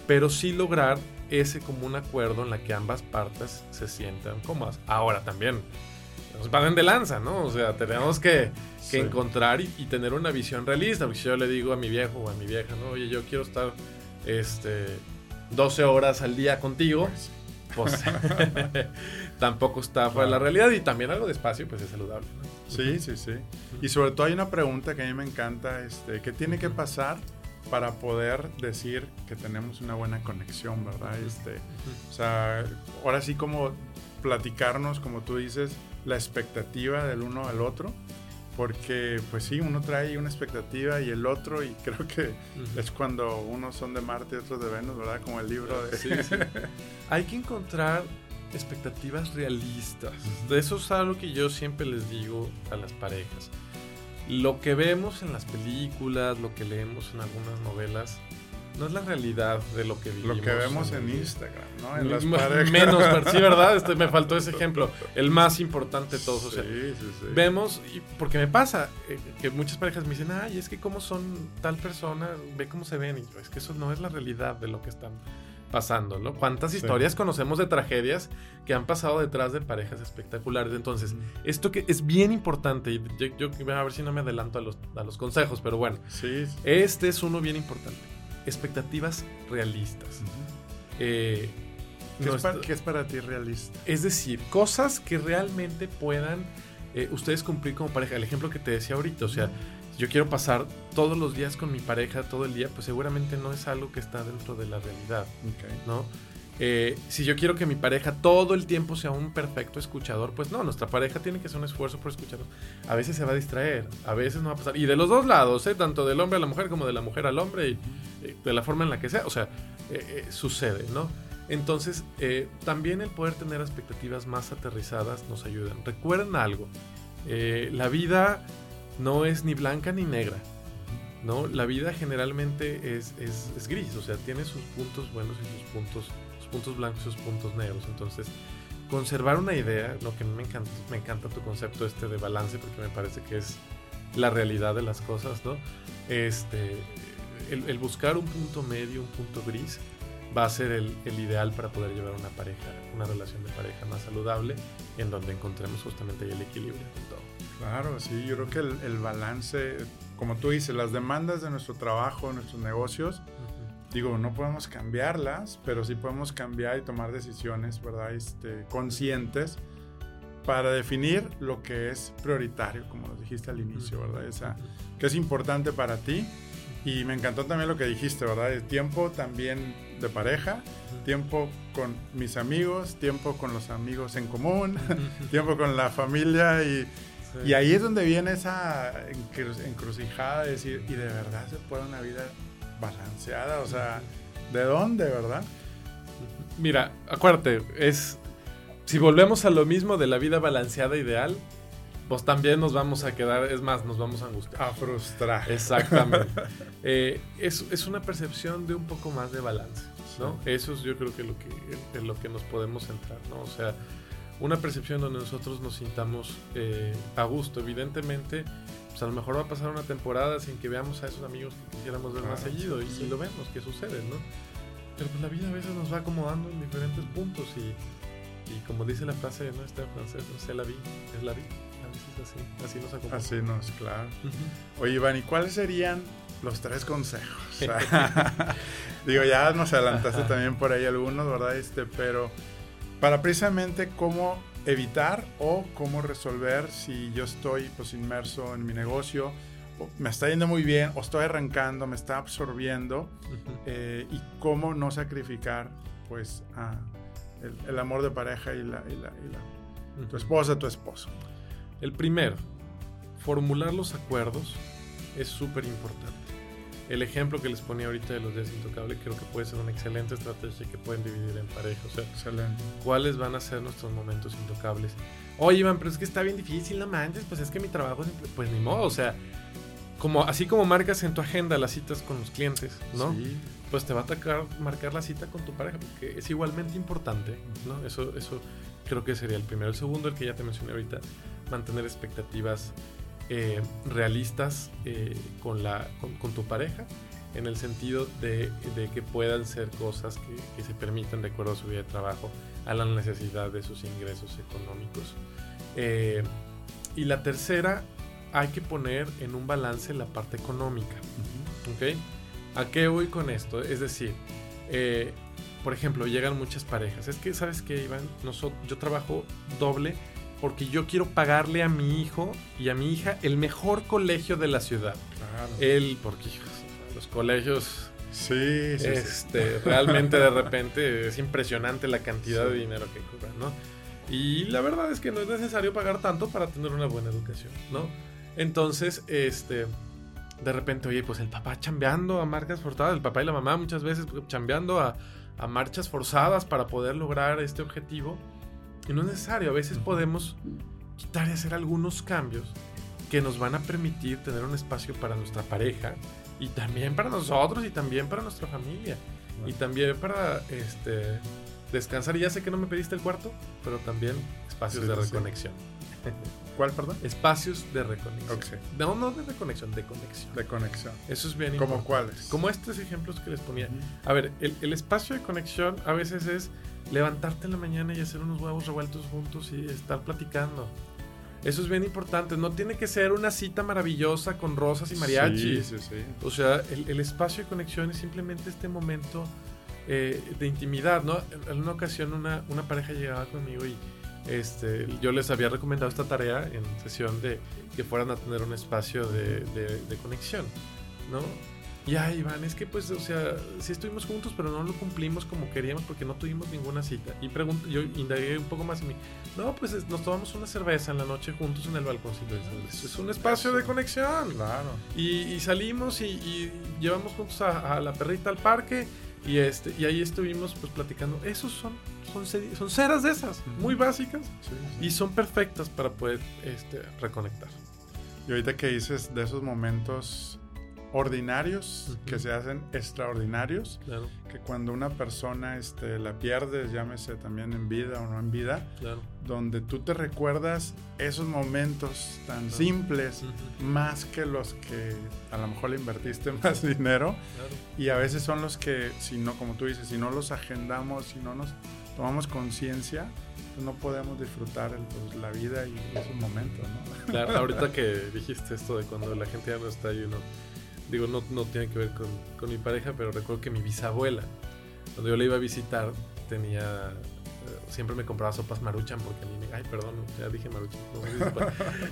[0.06, 0.98] pero sí lograr
[1.30, 4.78] ese común acuerdo en la que ambas partes se sientan cómodas.
[4.86, 5.60] Ahora también,
[6.36, 7.44] nos van de lanza, ¿no?
[7.44, 8.96] O sea, tenemos que, que Sí.
[8.98, 12.18] encontrar y, y tener una visión realista, porque si yo le digo a mi viejo
[12.18, 12.90] o a mi vieja, ¿no?
[12.90, 13.72] Oye, yo quiero estar
[14.26, 14.86] este,
[15.50, 17.08] 12 horas al día contigo,
[17.74, 18.02] pues
[19.38, 22.26] tampoco está fuera de la realidad y también algo de espacio pues es saludable.
[22.68, 23.32] Sí, sí, sí.
[23.82, 26.70] Y sobre todo hay una pregunta que a mí me encanta, este, ¿qué tiene que
[26.70, 27.18] pasar
[27.68, 31.18] para poder decir que tenemos una buena conexión, verdad?
[31.18, 31.56] Este,
[32.08, 32.64] o sea,
[33.04, 33.72] ahora sí como
[34.22, 35.72] platicarnos, como tú dices,
[36.04, 37.92] la expectativa del uno al otro
[38.60, 42.34] porque pues sí, uno trae una expectativa y el otro, y creo que
[42.76, 45.22] es cuando unos son de Marte y otros de Venus, ¿verdad?
[45.22, 45.96] Como el libro de...
[45.96, 46.34] Sí, sí.
[47.08, 48.02] Hay que encontrar
[48.52, 50.12] expectativas realistas.
[50.46, 53.48] De eso es algo que yo siempre les digo a las parejas.
[54.28, 58.18] Lo que vemos en las películas, lo que leemos en algunas novelas,
[58.80, 60.38] no es la realidad de lo que vivimos.
[60.38, 61.98] Lo que vemos en, Instagram, ¿no?
[61.98, 62.70] En las parejas.
[62.72, 63.76] Menos, sí, ¿verdad?
[63.76, 64.90] Este, me faltó ese ejemplo.
[65.14, 66.46] El más importante de todos.
[66.46, 67.26] O sea, sí, sí, sí.
[67.34, 71.02] vemos, y porque me pasa eh, que muchas parejas me dicen, ay, es que cómo
[71.02, 73.18] son tal persona, ve cómo se ven.
[73.18, 75.12] Y yo, es que eso no es la realidad de lo que están
[75.70, 76.32] pasando, ¿no?
[76.32, 78.30] ¿Cuántas historias conocemos de tragedias
[78.64, 80.72] que han pasado detrás de parejas espectaculares?
[80.72, 81.14] Entonces,
[81.44, 84.62] esto que es bien importante, y yo, yo a ver si no me adelanto a
[84.62, 86.46] los, a los consejos, pero bueno, sí.
[86.64, 90.20] este es uno bien importante expectativas realistas.
[90.98, 91.48] Eh,
[92.62, 93.78] ¿Qué, es para, ti realista?
[93.86, 96.44] Es decir, cosas que realmente puedan
[96.94, 98.16] eh, ustedes cumplir como pareja.
[98.16, 99.50] El ejemplo que te decía ahorita, o sea,
[99.96, 103.52] yo quiero pasar todos los días con mi pareja todo el día, pues seguramente no
[103.52, 105.26] es algo que está dentro de la realidad,
[105.86, 106.04] ¿no?
[106.62, 110.52] Eh, si yo quiero que mi pareja todo el tiempo sea un perfecto escuchador, pues
[110.52, 112.46] no, nuestra pareja tiene que hacer un esfuerzo por escucharnos.
[112.86, 114.76] A veces se va a distraer, a veces no va a pasar.
[114.76, 115.74] Y de los dos lados, ¿eh?
[115.74, 117.78] tanto del hombre a la mujer como de la mujer al hombre, y,
[118.22, 119.48] eh, de la forma en la que sea, o sea,
[120.28, 121.08] sucede, ¿no?
[121.48, 122.04] Entonces,
[122.64, 125.72] también el poder tener expectativas más aterrizadas nos ayuda.
[125.84, 126.68] Recuerden algo,
[127.26, 128.46] la vida
[129.00, 130.36] no es ni blanca ni negra.
[131.24, 131.48] ¿no?
[131.48, 135.70] La vida generalmente es, es, es, gris, o sea, tiene sus puntos buenos y sus
[135.70, 136.06] puntos
[136.50, 137.84] puntos blancos y sus puntos negros.
[137.88, 138.26] Entonces,
[138.90, 142.80] conservar una idea, lo que me encanta, me encanta tu concepto este de balance, porque
[142.82, 143.56] me parece que es
[144.16, 145.56] la realidad de las cosas, ¿no?
[146.08, 146.76] Este,
[147.50, 149.78] el, buscar un punto medio, un punto gris,
[150.36, 153.86] va a ser el, el, ideal para poder llevar una pareja, una relación de pareja
[153.86, 154.56] más saludable,
[154.98, 157.20] en donde encontremos justamente el equilibrio en todo.
[157.58, 159.78] Claro, sí, yo creo que el, el balance,
[160.16, 163.22] como tú dices, las demandas de nuestro trabajo, nuestros negocios,
[163.92, 168.14] digo, no podemos cambiarlas, pero sí podemos cambiar y tomar decisiones, ¿verdad?
[168.14, 169.58] Este, conscientes
[170.44, 174.26] para definir lo que es prioritario, como lo dijiste al inicio, ¿verdad?
[174.26, 174.56] Esa,
[174.98, 176.26] que es importante para ti.
[176.82, 178.52] Y me encantó también lo que dijiste, ¿verdad?
[178.52, 180.62] El tiempo también de pareja,
[181.04, 184.78] tiempo con mis amigos, tiempo con los amigos en común,
[185.30, 186.88] tiempo con la familia y,
[187.44, 188.94] y ahí es donde viene esa
[189.66, 192.24] encrucijada de decir, ¿y de verdad se puede una vida
[192.80, 194.00] balanceada, o sea,
[194.52, 195.42] ¿de dónde, verdad?
[196.58, 198.18] Mira, acuérdate, es
[198.90, 201.36] si volvemos a lo mismo de la vida balanceada ideal,
[202.08, 204.60] pues también nos vamos a quedar, es más, nos vamos a angustiar.
[204.60, 205.50] A frustrar.
[205.50, 206.28] Exactamente.
[206.82, 209.84] Eh, es, una percepción de un poco más de balance,
[210.18, 210.40] ¿no?
[210.46, 211.46] Eso es yo creo que lo que,
[211.98, 213.42] en lo que nos podemos centrar, ¿no?
[213.42, 213.74] O sea,
[214.40, 217.60] una percepción donde nosotros nos sintamos eh, a gusto.
[217.60, 218.46] Evidentemente,
[219.00, 221.54] pues a lo mejor va a pasar una temporada sin que veamos a esos amigos
[221.54, 224.16] que quisiéramos ver más seguido y, lo vemos que sucede, ¿no?
[224.98, 228.84] Pero pues la vida a veces nos va acomodando en diferentes puntos y, y como
[228.84, 230.76] dice la frase no está en francés, no sé la vida,
[231.16, 231.46] es la vida.
[231.82, 233.16] A veces así, así nos acomoda.
[233.16, 234.08] Así nos, claro.
[234.78, 236.02] Oye, Iván, ¿y cuáles serían
[236.42, 237.58] los tres consejos?
[239.06, 241.56] Digo, ya nos adelantaste también por ahí algunos, ¿verdad?
[241.56, 242.30] Este, pero
[243.00, 249.32] para precisamente cómo evitar o cómo resolver si yo estoy pues inmerso en mi negocio,
[249.98, 253.08] me está yendo muy bien o estoy arrancando, me está absorbiendo
[253.66, 255.70] eh, y cómo no sacrificar
[256.08, 256.42] pues
[257.66, 258.82] el, amor de pareja y la,
[260.10, 261.08] tu esposa, tu esposo.
[261.80, 262.36] El primero,
[263.18, 264.54] formular los acuerdos
[265.16, 266.39] es súper importante.
[266.90, 269.70] El ejemplo que les ponía ahorita de los días intocables creo que puede ser una
[269.70, 271.80] excelente estrategia que pueden dividir en pareja.
[271.86, 272.60] O sea, Excelente.
[272.82, 274.92] ¿cuáles van a ser nuestros momentos intocables?
[275.38, 278.04] Oye, Iván, pero es que está bien difícil, no manches, pues es que mi trabajo,
[278.34, 279.14] pues ni modo, o sea,
[280.00, 283.12] como, así como marcas en tu agenda las citas con los clientes, ¿no?
[283.12, 283.36] Sí.
[283.70, 287.38] Pues te va a tocar marcar la cita con tu pareja, porque es igualmente importante,
[287.66, 287.86] ¿no?
[287.86, 288.40] Eso, eso
[288.88, 289.68] creo que sería el primero.
[289.68, 290.98] El segundo, el que ya te mencioné ahorita,
[291.52, 292.72] mantener expectativas
[293.32, 295.86] eh, realistas eh, con, la,
[296.20, 296.84] con, tu pareja,
[297.36, 298.50] en el sentido de,
[298.92, 300.18] que puedan ser cosas
[300.56, 302.28] que, se permitan de acuerdo a su vida de trabajo,
[302.66, 305.14] a la necesidad de sus ingresos económicos.
[305.76, 306.24] Eh,
[306.96, 307.84] y la tercera,
[308.32, 310.96] hay que poner en un balance la parte económica.
[312.56, 313.62] ¿A qué voy con esto?
[313.62, 314.12] Es decir,
[315.62, 317.06] por ejemplo, llegan muchas parejas.
[317.06, 318.02] Es que, ¿sabes qué, Iván?
[318.24, 319.24] Nosotros, yo trabajo
[319.60, 319.94] doble
[320.40, 324.48] porque yo quiero pagarle a mi hijo y a mi hija el mejor colegio de
[324.48, 324.94] la ciudad.
[325.16, 325.52] Claro.
[325.60, 326.28] Él, porque
[326.94, 328.86] los colegios Sí, sí, sí.
[328.86, 333.52] este, realmente de repente es impresionante la cantidad de dinero que cobran, ¿no?
[334.12, 337.52] Y la verdad es que no es necesario pagar tanto para tener una buena educación,
[337.70, 337.88] ¿no?
[338.36, 339.66] Entonces, este,
[340.42, 343.56] de repente, oye, pues el papá chambeando a marcas forzadas, el papá y la mamá
[343.56, 344.96] muchas veces chambeando a,
[345.38, 348.18] a marchas forzadas para poder lograr este objetivo.
[348.90, 350.34] Y no es necesario, a veces podemos
[350.96, 352.48] quitar y hacer algunos cambios
[353.08, 355.94] que nos van a permitir tener un espacio para nuestra pareja
[356.40, 358.96] y también para nosotros y también para nuestra familia
[359.46, 361.20] y también para este
[361.70, 362.16] descansar.
[362.16, 364.16] Y ya sé que no me pediste el cuarto, pero también
[364.48, 365.48] espacios Sí, de sí.
[366.60, 366.98] ¿Cuál, perdón?
[367.02, 368.36] Espacios de reconexión.
[368.36, 368.44] Ok.
[368.78, 370.34] No, no de reconexión, de conexión.
[370.34, 370.92] De conexión.
[371.08, 372.24] Eso es bien ¿Como cuáles?
[372.24, 373.70] Como estos ejemplos que les ponía.
[374.04, 376.50] A ver, el, el espacio de conexión a veces es
[376.92, 380.68] levantarte en la mañana y hacer unos huevos revueltos juntos y estar platicando.
[381.44, 382.36] Eso es bien importante.
[382.36, 385.64] No tiene que ser una cita maravillosa con rosas y mariachis.
[385.64, 386.04] Sí, sí, sí.
[386.22, 389.24] O sea, el, el espacio de conexión es simplemente este momento
[389.88, 391.20] eh, de intimidad, ¿no?
[391.30, 393.74] En, en una ocasión una, una pareja llegaba conmigo y
[394.28, 397.38] este, yo les había recomendado esta tarea en sesión de
[397.76, 400.44] que fueran a tener un espacio de, de- de conexión,
[401.10, 401.20] ¿no?
[401.86, 405.24] Y ay, Iván, es que pues, o sea, sí estuvimos juntos, pero no lo cumplimos
[405.24, 407.14] como queríamos porque no tuvimos ninguna cita.
[407.22, 408.94] Y pregunto, yo indagué un poco más en mí.
[409.36, 412.36] No, pues es- nos tomamos una cerveza en la noche juntos en el balconcito.
[412.68, 414.30] Es, es un espacio de conexión.
[414.34, 414.68] Claro.
[414.94, 418.86] Y, y salimos y, y llevamos juntos a, a la perrita al parque
[419.26, 421.20] y este y ahí estuvimos pues platicando.
[421.24, 421.72] Esos son
[422.12, 423.50] son, son ceras de esas, Ujú.
[423.62, 424.86] muy básicas Sí, sí.
[424.86, 427.48] y son perfectas para poder este, reconectar.
[428.26, 430.38] Y ahorita que dices de esos momentos
[430.92, 432.04] ordinarios Ujú.
[432.06, 437.68] que se hacen extraordinarios, Claro, que cuando una persona este, la pierdes, llámese también en
[437.68, 439.00] vida o no en vida, claro.
[439.26, 444.94] donde tú te recuerdas esos momentos tan simples, Ujú, más que los que
[445.30, 447.54] a lo mejor le invertiste más dinero, claro.
[447.78, 451.06] y a veces son los que, si no, como tú dices, si no los agendamos,
[451.06, 451.54] si no nos
[451.96, 453.06] tomamos conciencia,
[453.54, 457.06] pues no podemos disfrutar el- pues, la vida y esos momentos, ¿no?
[457.06, 460.16] Claro, ahorita que dijiste esto de cuando la gente ya no está ahí, uno,
[460.90, 462.06] digo, no, no tiene que ver con,
[462.38, 464.22] con mi pareja, pero recuerdo que mi bisabuela,
[464.94, 465.92] cuando yo la iba a visitar,
[466.28, 470.48] tenía, eh, siempre me compraba sopas maruchan porque a mí me, ay, perdón, ya dije
[470.48, 471.46] maruchan, no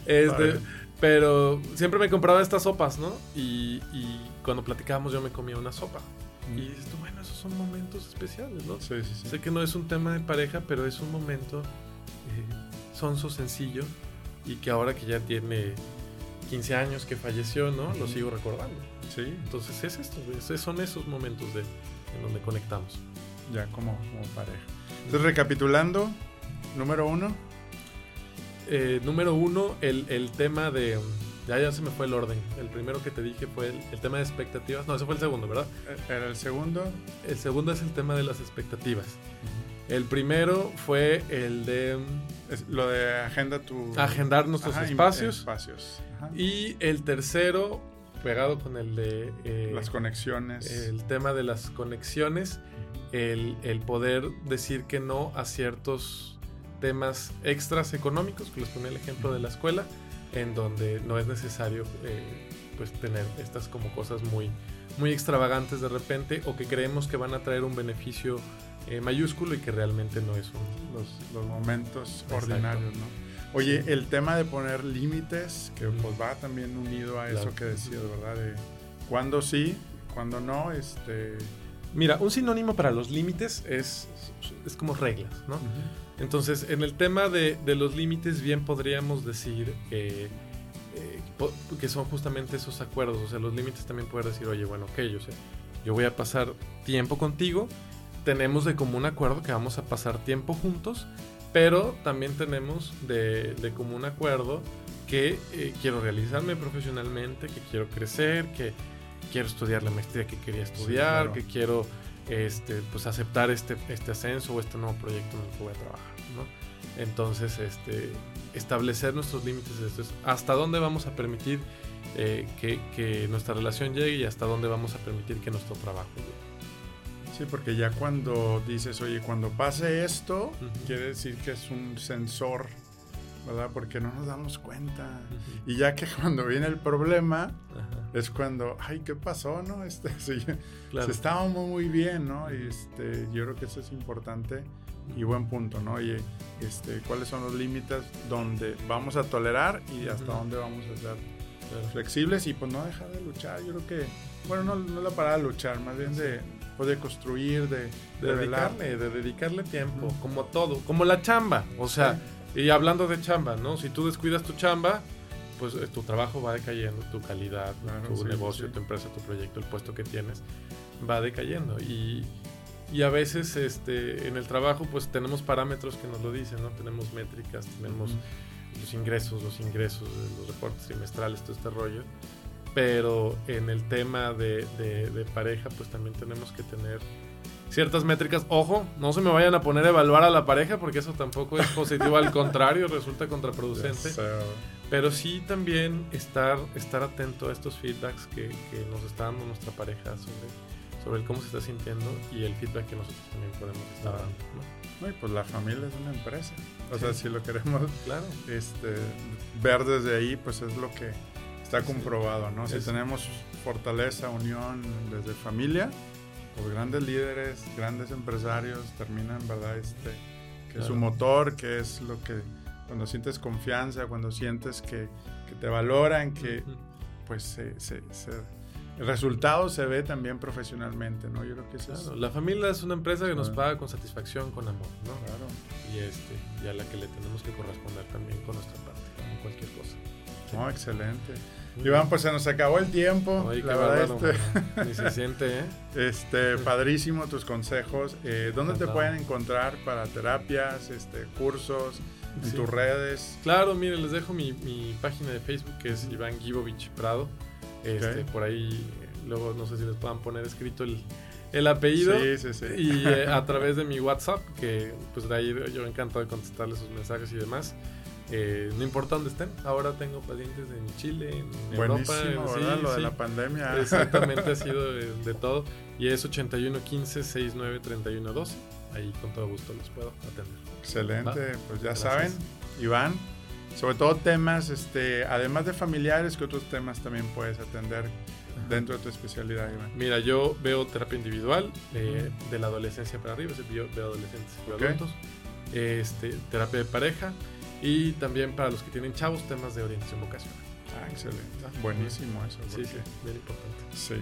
[0.06, 0.60] este,
[1.00, 3.12] pero siempre me compraba estas sopas, ¿no?
[3.34, 6.00] Y, y cuando platicábamos yo me comía una sopa.
[6.56, 8.80] Y dices tú, bueno, esos son momentos especiales, ¿no?
[8.80, 9.28] Sí, sí, sí.
[9.28, 13.84] Sé que no es un tema de pareja, pero es un momento eh, sonso, sencillo
[14.46, 15.74] y que ahora que ya tiene
[16.50, 17.92] 15 años que falleció, ¿no?
[17.94, 18.74] Lo sigo recordando.
[19.14, 20.18] Sí, Entonces es esto,
[20.54, 22.98] es- son esos momentos de, en donde conectamos.
[23.52, 24.58] ya como, como pareja.
[25.06, 26.10] Entonces, recapitulando,
[26.76, 27.34] número uno,
[28.70, 30.98] Eh, número uno, el, el tema de...
[31.46, 32.38] Ya, ya se me fue el orden.
[32.60, 34.86] El primero que te dije fue el, el tema de expectativas.
[34.86, 35.66] No, ese fue el segundo, ¿verdad?
[35.88, 36.84] eh, era el segundo.
[37.26, 39.06] El segundo es el tema de las expectativas.
[39.88, 41.98] El primero fue el de
[42.50, 43.92] Es lo de agenda tu...
[43.98, 45.38] agendar nuestros Ajá, espacios.
[45.38, 46.00] espacios.
[46.16, 46.30] Ajá.
[46.36, 47.80] Y el tercero,
[48.22, 50.70] pegado con el de eh, Las conexiones.
[50.70, 52.60] el tema de las conexiones,
[53.12, 56.38] el, el poder decir que no a ciertos
[56.80, 59.84] temas extras económicos, que les ponía el ejemplo de la escuela,
[60.32, 64.50] en donde no es necesario eh, pues tener estas como cosas muy,
[64.98, 68.36] muy extravagantes de repente o que creemos que van a traer un beneficio
[68.90, 70.94] eh, mayúsculo y que realmente no es un...
[70.94, 72.36] los, los momentos Exacto.
[72.36, 73.04] ordinarios, ¿no?
[73.54, 73.90] Oye, Sí.
[73.90, 77.40] el tema de poner límites, que pues va también unido a Claro.
[77.48, 78.36] eso que decías, ¿verdad?
[78.36, 78.54] De
[79.08, 79.74] cuándo sí,
[80.14, 81.36] cuándo no, este...
[81.94, 84.08] Mira, un sinónimo para los límites es,
[84.66, 85.58] es como reglas, ¿no?
[86.18, 90.28] Entonces, en el tema de, de los límites, bien podríamos decir eh,
[90.96, 91.20] eh,
[91.80, 93.16] que son justamente esos acuerdos.
[93.24, 95.30] O sea, los límites también poder decir, oye, bueno, ok, yo sé,
[95.86, 96.52] yo voy a pasar
[96.84, 97.68] tiempo contigo,
[98.24, 101.06] tenemos de común acuerdo que vamos a pasar tiempo juntos,
[101.52, 104.62] pero también tenemos de, de común acuerdo
[105.06, 108.72] que eh, quiero realizarme profesionalmente, que quiero crecer, que
[109.32, 111.32] quiero estudiar la maestría que quería estudiar, claro.
[111.32, 111.86] que quiero
[112.28, 115.76] este, pues aceptar este, este ascenso o este nuevo proyecto en el que voy a
[115.76, 117.02] trabajar, ¿no?
[117.02, 118.12] Entonces, este,
[118.54, 121.60] establecer nuestros límites es esto, es hasta dónde vamos a permitir
[122.16, 126.08] eh, que, que nuestra relación llegue y hasta dónde vamos a permitir que nuestro trabajo
[126.16, 126.37] llegue.
[127.38, 130.50] Sí, porque ya cuando dices, oye, cuando pase esto,
[130.88, 132.66] quiere decir que es un sensor,
[133.46, 133.70] ¿verdad?
[133.72, 135.20] Porque no nos damos cuenta.
[135.64, 138.10] Y ya que cuando viene el problema, Ajá.
[138.12, 139.84] es cuando, ay, ¿qué pasó, no?
[139.88, 140.58] Este, se
[140.92, 142.52] estábamos muy bien, ¿no?
[142.52, 144.64] Y este, yo creo que eso es importante
[145.16, 146.00] y buen punto, ¿no?
[146.00, 146.16] Y
[146.60, 151.16] este, cuáles son los límites donde vamos a tolerar y hasta dónde vamos a ser
[151.92, 153.60] flexibles y pues no dejar de luchar.
[153.60, 154.06] Yo creo que,
[154.48, 156.40] bueno, no, no la parada de luchar, más bien de,
[156.78, 157.90] pues, construir, de,
[158.22, 162.18] de, dedicarle, de dedicarle tiempo, como todo, como la chamba, o sea,
[162.54, 163.76] y hablando de chamba, ¿no?
[163.76, 165.02] Si tú descuidas tu chamba,
[165.58, 167.74] pues eh, tu trabajo va decayendo, tu calidad,
[168.06, 170.42] tu negocio, tu empresa, tu proyecto, el puesto que tienes
[171.08, 172.24] va decayendo y
[172.92, 176.70] y a veces este, en el trabajo pues tenemos parámetros que nos lo dicen, ¿no?
[176.70, 178.12] Tenemos métricas, tenemos
[178.80, 182.02] los ingresos, los ingresos, los reportes trimestrales, todo este rollo.
[182.78, 187.00] Pero en el tema de, de, pareja pues también tenemos que tener
[187.70, 188.46] ciertas métricas.
[188.48, 191.58] Ojo, no se me vayan a poner a evaluar a la pareja porque eso tampoco
[191.58, 194.10] es positivo, al contrario, resulta contraproducente.
[194.90, 199.72] Pero sí también estar, estar atento a estos feedbacks que, que nos está dando nuestra
[199.72, 200.46] pareja sobre
[201.02, 204.34] sobre cómo se está sintiendo y el feedback que nosotros también podemos estar dando.
[205.00, 205.08] ¿no?
[205.08, 206.52] y pues la familia es una empresa.
[206.92, 208.26] O sea, si lo queremos claro.
[208.48, 208.94] este,
[209.62, 211.12] ver desde ahí, pues es lo que
[211.68, 212.66] está comprobado, ¿no?
[212.66, 213.28] Si tenemos
[213.62, 215.90] fortaleza, unión desde familia,
[216.56, 219.76] pues grandes líderes, grandes empresarios terminan, ¿verdad?
[219.76, 220.12] Este,
[220.72, 222.40] que su motor, que es lo que
[222.86, 225.10] cuando sientes confianza, cuando sientes que,
[225.46, 226.62] que te valoran, que
[227.26, 228.30] pues se, se, se
[228.98, 231.44] el resultado se ve también profesionalmente, ¿no?
[231.44, 232.06] Yo creo que eso es...
[232.18, 235.12] La familia es una empresa que nos paga con satisfacción, con amor, ¿no?
[235.26, 235.46] Claro.
[235.94, 239.38] Y, este, y a la que le tenemos que corresponder también con nuestra parte, en
[239.42, 239.94] cualquier cosa.
[240.54, 241.34] No, excelente.
[241.84, 243.50] Iván, pues se nos acabó el tiempo.
[243.64, 244.84] la verdad, este...
[244.84, 245.64] Ni se siente, ¿eh?
[245.94, 248.16] Este, padrísimo tus consejos.
[248.24, 252.00] Eh, ¿Dónde te pueden encontrar para terapias, este, cursos,
[252.42, 253.38] en tus redes?
[253.42, 257.28] Claro, mire, les dejo mi, mi página de Facebook que es Iván Gibovich Prado.
[257.84, 258.84] Este, Por ahí,
[259.26, 261.02] luego no sé si les puedan poner escrito el,
[261.52, 262.18] el apellido.
[262.18, 262.66] Sí, sí, sí.
[262.76, 266.78] Y eh, a través de mi WhatsApp, que pues de ahí yo encantado de contestarles
[266.78, 267.74] sus mensajes y demás.
[268.30, 272.12] Eh, no importa dónde estén, ahora tengo pacientes en Chile, en Europa.
[272.12, 272.78] ¿verdad?
[272.82, 273.76] Lo de la pandemia.
[273.80, 275.64] Exactamente, ha sido de, todo.
[275.98, 278.54] Y es 81 15 69 31 12.
[278.94, 280.58] Ahí con todo gusto los puedo atender.
[280.80, 282.32] Excelente, pues ya saben,
[282.80, 283.14] Iván,
[283.76, 288.04] sobre todo temas, este, además de familiares, ¿qué otros temas también puedes atender
[288.68, 289.90] dentro de tu especialidad, Iván?
[289.96, 294.70] Mira, yo veo terapia individual eh, de la adolescencia para arriba, yo veo adolescentes y
[294.70, 295.10] adultos,
[295.72, 297.32] este, terapia de pareja
[297.82, 300.58] y también para los que tienen chavos, temas de orientación vocacional.
[300.96, 301.42] Ah, excelente.
[301.82, 302.58] Buenísimo eso.
[302.68, 303.76] Sí, sí, bien importante.
[303.94, 304.14] Sí.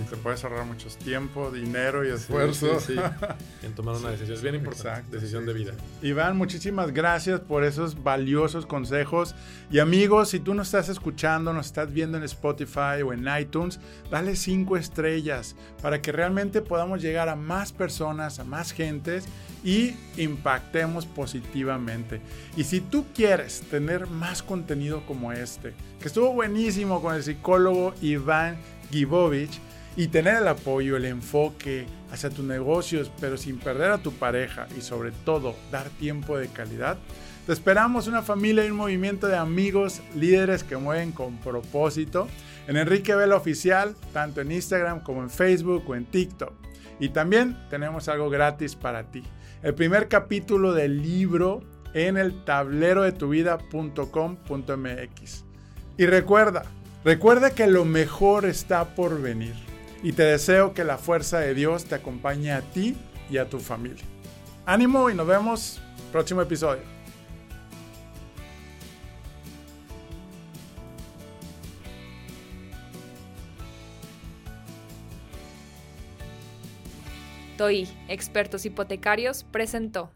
[0.00, 2.80] Y te puedes ahorrar mucho tiempo, dinero y esfuerzo.
[2.80, 2.96] Sí,
[3.62, 4.36] en tomar una decisión.
[4.36, 5.16] Es bien importante.
[5.16, 5.72] decisión de vida.
[6.00, 9.34] Iván, muchísimas gracias por esos valiosos consejos.
[9.70, 13.80] Y amigos, si tú nos estás escuchando, nos estás viendo en Spotify o en iTunes,
[14.10, 19.26] dale cinco estrellas para que realmente podamos llegar a más personas, a más gentes
[19.64, 22.20] y impactemos positivamente.
[22.56, 27.94] Y si tú quieres tener más contenido como este, que estuvo buenísimo con el psicólogo
[28.00, 28.56] Iván
[28.90, 29.60] Gibovich,
[29.96, 34.66] y tener el apoyo, el enfoque hacia tus negocios, pero sin perder a tu pareja
[34.76, 36.98] y sobre todo dar tiempo de calidad,
[37.46, 42.28] te esperamos una familia y un movimiento de amigos, líderes que mueven con propósito
[42.68, 46.52] en Enrique Vela Oficial, tanto en Instagram como en Facebook o en TikTok.
[47.00, 49.24] Y también tenemos algo gratis para ti.
[49.62, 51.62] El primer capítulo del libro
[51.94, 54.04] en el tablero de tu vida.com.mx.
[55.98, 56.62] Y recuerda,
[57.04, 59.71] recuerda que lo mejor está por venir
[60.02, 62.96] y te deseo que la fuerza de Dios te acompañe a ti
[63.30, 64.02] y a tu familia.
[64.66, 66.82] Ánimo y nos vemos próximo episodio.
[77.56, 80.10] TOI, Expertos Hipotecarios, presentó.